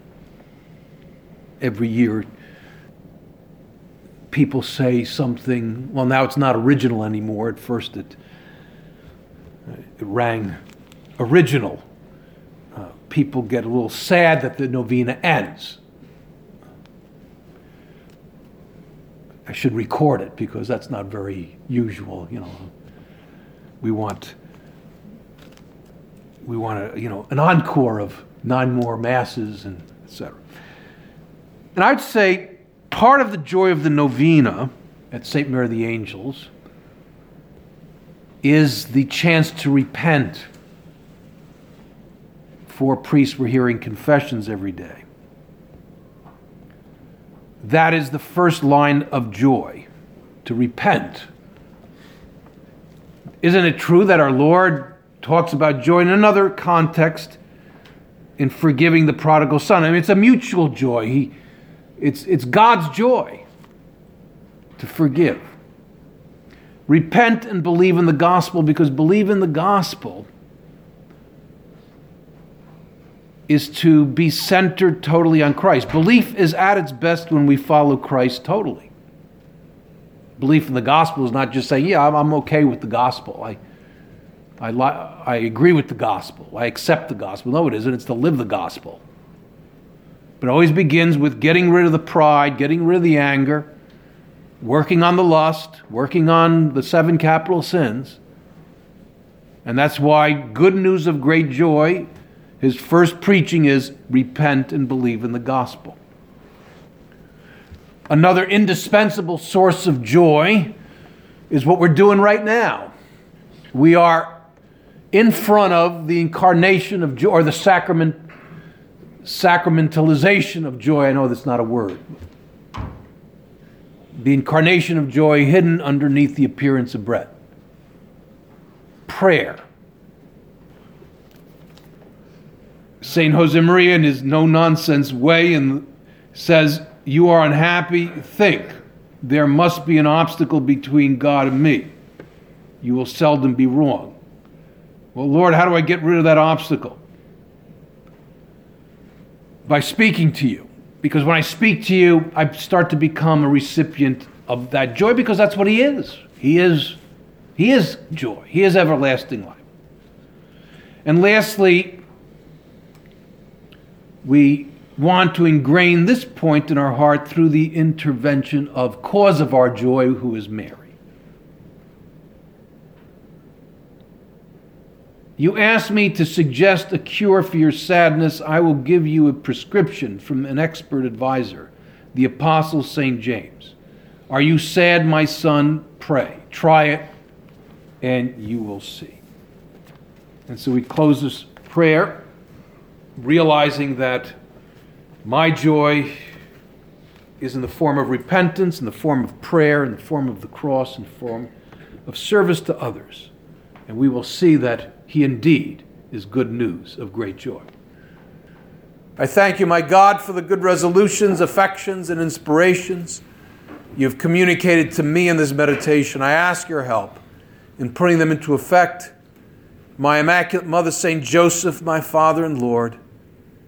every 1.60 1.88
year 1.88 2.24
people 4.30 4.60
say 4.60 5.02
something. 5.02 5.90
Well, 5.94 6.04
now 6.04 6.24
it's 6.24 6.36
not 6.36 6.56
original 6.56 7.04
anymore. 7.04 7.48
At 7.48 7.58
first, 7.58 7.96
it, 7.96 8.16
it 9.66 10.02
rang 10.02 10.54
original. 11.18 11.82
People 13.16 13.40
get 13.40 13.64
a 13.64 13.66
little 13.66 13.88
sad 13.88 14.42
that 14.42 14.58
the 14.58 14.68
novena 14.68 15.18
ends. 15.22 15.78
I 19.48 19.54
should 19.54 19.72
record 19.72 20.20
it 20.20 20.36
because 20.36 20.68
that's 20.68 20.90
not 20.90 21.06
very 21.06 21.56
usual. 21.66 22.28
You 22.30 22.40
know, 22.40 22.50
we 23.80 23.90
want 23.90 24.34
we 26.44 26.58
want 26.58 26.94
a 26.94 27.00
you 27.00 27.08
know 27.08 27.26
an 27.30 27.38
encore 27.38 28.00
of 28.00 28.22
nine 28.44 28.72
more 28.72 28.98
masses 28.98 29.64
and 29.64 29.82
etc. 30.04 30.38
And 31.74 31.82
I'd 31.82 32.02
say 32.02 32.58
part 32.90 33.22
of 33.22 33.30
the 33.30 33.38
joy 33.38 33.70
of 33.70 33.82
the 33.82 33.88
novena 33.88 34.68
at 35.10 35.24
St. 35.24 35.48
Mary 35.48 35.64
of 35.64 35.70
the 35.70 35.86
Angels 35.86 36.50
is 38.42 38.88
the 38.88 39.06
chance 39.06 39.52
to 39.52 39.70
repent. 39.70 40.44
Four 42.76 42.98
priests 42.98 43.38
were 43.38 43.46
hearing 43.46 43.78
confessions 43.78 44.50
every 44.50 44.70
day. 44.70 45.04
That 47.64 47.94
is 47.94 48.10
the 48.10 48.18
first 48.18 48.62
line 48.62 49.04
of 49.04 49.30
joy, 49.30 49.86
to 50.44 50.54
repent. 50.54 51.24
Isn't 53.40 53.64
it 53.64 53.78
true 53.78 54.04
that 54.04 54.20
our 54.20 54.30
Lord 54.30 54.94
talks 55.22 55.54
about 55.54 55.82
joy 55.82 56.00
in 56.00 56.08
another 56.08 56.50
context 56.50 57.38
in 58.36 58.50
forgiving 58.50 59.06
the 59.06 59.14
prodigal 59.14 59.58
son? 59.58 59.82
I 59.82 59.88
mean, 59.88 59.98
it's 59.98 60.10
a 60.10 60.14
mutual 60.14 60.68
joy. 60.68 61.06
He, 61.06 61.32
it's, 61.98 62.24
it's 62.24 62.44
God's 62.44 62.94
joy 62.94 63.46
to 64.76 64.86
forgive. 64.86 65.40
Repent 66.88 67.46
and 67.46 67.62
believe 67.62 67.96
in 67.96 68.04
the 68.04 68.12
gospel 68.12 68.62
because 68.62 68.90
believe 68.90 69.30
in 69.30 69.40
the 69.40 69.46
gospel 69.46 70.26
is 73.48 73.68
to 73.68 74.04
be 74.04 74.28
centered 74.28 75.02
totally 75.02 75.42
on 75.42 75.54
Christ. 75.54 75.88
Belief 75.90 76.34
is 76.34 76.52
at 76.54 76.78
its 76.78 76.92
best 76.92 77.30
when 77.30 77.46
we 77.46 77.56
follow 77.56 77.96
Christ 77.96 78.44
totally. 78.44 78.90
Belief 80.38 80.68
in 80.68 80.74
the 80.74 80.82
gospel 80.82 81.24
is 81.24 81.32
not 81.32 81.52
just 81.52 81.68
saying, 81.68 81.86
yeah, 81.86 82.06
I'm, 82.06 82.34
okay 82.34 82.64
with 82.64 82.80
the 82.80 82.86
gospel. 82.86 83.42
I, 83.42 83.56
I, 84.60 84.70
li- 84.70 84.82
I 84.82 85.36
agree 85.36 85.72
with 85.72 85.88
the 85.88 85.94
gospel. 85.94 86.52
I 86.56 86.66
accept 86.66 87.08
the 87.08 87.14
gospel. 87.14 87.52
No, 87.52 87.68
it 87.68 87.74
isn't. 87.74 87.94
It's 87.94 88.04
to 88.06 88.14
live 88.14 88.36
the 88.36 88.44
gospel. 88.44 89.00
But 90.40 90.48
it 90.48 90.50
always 90.50 90.72
begins 90.72 91.16
with 91.16 91.40
getting 91.40 91.70
rid 91.70 91.86
of 91.86 91.92
the 91.92 91.98
pride, 91.98 92.58
getting 92.58 92.84
rid 92.84 92.98
of 92.98 93.02
the 93.02 93.16
anger, 93.16 93.72
working 94.60 95.02
on 95.02 95.16
the 95.16 95.24
lust, 95.24 95.82
working 95.88 96.28
on 96.28 96.74
the 96.74 96.82
seven 96.82 97.16
capital 97.16 97.62
sins. 97.62 98.18
And 99.64 99.78
that's 99.78 99.98
why 99.98 100.32
good 100.32 100.74
news 100.74 101.06
of 101.06 101.20
great 101.20 101.50
joy, 101.50 102.06
his 102.60 102.76
first 102.76 103.20
preaching 103.20 103.66
is 103.66 103.92
repent 104.08 104.72
and 104.72 104.88
believe 104.88 105.24
in 105.24 105.32
the 105.32 105.38
gospel. 105.38 105.96
Another 108.08 108.44
indispensable 108.44 109.36
source 109.36 109.86
of 109.86 110.02
joy 110.02 110.74
is 111.50 111.66
what 111.66 111.78
we're 111.78 111.88
doing 111.88 112.20
right 112.20 112.44
now. 112.44 112.92
We 113.72 113.94
are 113.94 114.40
in 115.12 115.32
front 115.32 115.72
of 115.72 116.06
the 116.06 116.20
incarnation 116.20 117.02
of 117.02 117.16
joy, 117.16 117.30
or 117.30 117.42
the 117.42 117.52
sacrament, 117.52 118.16
sacramentalization 119.22 120.66
of 120.66 120.78
joy. 120.78 121.06
I 121.06 121.12
know 121.12 121.28
that's 121.28 121.46
not 121.46 121.60
a 121.60 121.64
word, 121.64 121.98
the 124.22 124.32
incarnation 124.34 124.98
of 124.98 125.08
joy 125.08 125.44
hidden 125.44 125.80
underneath 125.80 126.36
the 126.36 126.44
appearance 126.44 126.94
of 126.94 127.04
bread. 127.04 127.28
Prayer. 129.06 129.58
St. 133.06 133.32
Josemaria, 133.32 133.94
in 133.94 134.02
his 134.02 134.24
no 134.24 134.46
nonsense 134.46 135.12
way, 135.12 135.54
and 135.54 135.86
says, 136.32 136.82
You 137.04 137.28
are 137.28 137.46
unhappy, 137.46 138.08
think. 138.08 138.66
There 139.22 139.46
must 139.46 139.86
be 139.86 139.98
an 139.98 140.08
obstacle 140.08 140.60
between 140.60 141.16
God 141.16 141.46
and 141.46 141.62
me. 141.62 141.92
You 142.82 142.96
will 142.96 143.06
seldom 143.06 143.54
be 143.54 143.66
wrong. 143.66 144.18
Well, 145.14 145.30
Lord, 145.30 145.54
how 145.54 145.64
do 145.66 145.76
I 145.76 145.82
get 145.82 146.02
rid 146.02 146.18
of 146.18 146.24
that 146.24 146.36
obstacle? 146.36 146.98
By 149.68 149.78
speaking 149.78 150.32
to 150.34 150.48
you. 150.48 150.68
Because 151.00 151.22
when 151.22 151.36
I 151.36 151.42
speak 151.42 151.84
to 151.84 151.94
you, 151.94 152.32
I 152.34 152.50
start 152.50 152.90
to 152.90 152.96
become 152.96 153.44
a 153.44 153.48
recipient 153.48 154.26
of 154.48 154.72
that 154.72 154.94
joy 154.94 155.14
because 155.14 155.38
that's 155.38 155.56
what 155.56 155.68
He 155.68 155.80
is. 155.80 156.18
He 156.38 156.58
is, 156.58 156.96
he 157.54 157.70
is 157.70 157.98
joy, 158.12 158.42
He 158.48 158.64
is 158.64 158.74
everlasting 158.74 159.46
life. 159.46 159.56
And 161.04 161.22
lastly, 161.22 161.95
we 164.26 164.68
want 164.98 165.34
to 165.36 165.46
ingrain 165.46 166.04
this 166.04 166.24
point 166.24 166.70
in 166.70 166.76
our 166.76 166.94
heart 166.94 167.28
through 167.28 167.50
the 167.50 167.74
intervention 167.74 168.68
of 168.68 169.00
cause 169.00 169.40
of 169.40 169.54
our 169.54 169.70
joy, 169.70 170.08
who 170.08 170.34
is 170.34 170.48
Mary. 170.48 170.76
You 175.36 175.58
ask 175.58 175.90
me 175.90 176.08
to 176.10 176.24
suggest 176.24 176.92
a 176.92 176.98
cure 176.98 177.42
for 177.42 177.58
your 177.58 177.72
sadness, 177.72 178.40
I 178.40 178.60
will 178.60 178.74
give 178.74 179.06
you 179.06 179.28
a 179.28 179.34
prescription 179.34 180.18
from 180.18 180.46
an 180.46 180.58
expert 180.58 181.04
advisor, 181.04 181.70
the 182.14 182.24
Apostle 182.24 182.82
St. 182.82 183.20
James. 183.20 183.74
Are 184.30 184.40
you 184.40 184.58
sad, 184.58 185.06
my 185.06 185.26
son? 185.26 185.84
Pray. 186.00 186.40
Try 186.50 186.84
it, 186.84 187.06
and 188.00 188.42
you 188.42 188.62
will 188.62 188.80
see. 188.80 189.18
And 190.48 190.58
so 190.58 190.72
we 190.72 190.80
close 190.80 191.20
this 191.20 191.44
prayer 191.64 192.24
realizing 193.16 193.96
that 193.96 194.34
my 195.24 195.50
joy 195.50 196.12
is 197.40 197.54
in 197.54 197.62
the 197.62 197.68
form 197.68 197.98
of 197.98 198.08
repentance, 198.08 198.80
in 198.80 198.86
the 198.86 198.92
form 198.92 199.24
of 199.24 199.40
prayer, 199.40 199.84
in 199.84 199.92
the 199.92 200.02
form 200.02 200.28
of 200.28 200.40
the 200.40 200.48
cross, 200.48 200.96
in 200.96 201.04
the 201.04 201.10
form 201.10 201.48
of 202.06 202.16
service 202.16 202.60
to 202.62 202.78
others. 202.78 203.30
And 203.88 203.96
we 203.96 204.08
will 204.08 204.22
see 204.22 204.56
that 204.56 204.94
he 205.06 205.24
indeed 205.24 205.84
is 206.12 206.24
good 206.24 206.50
news 206.50 206.98
of 206.98 207.12
great 207.12 207.36
joy. 207.36 207.62
I 209.18 209.26
thank 209.26 209.60
you, 209.60 209.66
my 209.66 209.80
God, 209.80 210.20
for 210.20 210.32
the 210.32 210.42
good 210.42 210.62
resolutions, 210.62 211.40
affections, 211.40 212.10
and 212.10 212.20
inspirations 212.20 213.22
you've 213.96 214.18
communicated 214.18 214.92
to 214.92 215.02
me 215.02 215.28
in 215.28 215.36
this 215.36 215.52
meditation. 215.52 216.20
I 216.20 216.32
ask 216.32 216.68
your 216.68 216.84
help 216.84 217.18
in 217.78 217.92
putting 217.92 218.18
them 218.18 218.30
into 218.30 218.54
effect. 218.54 219.12
My 219.96 220.20
Immaculate 220.20 220.66
Mother, 220.66 220.90
St. 220.90 221.24
Joseph, 221.24 221.80
my 221.80 222.00
Father 222.00 222.44
and 222.44 222.60
Lord, 222.60 222.98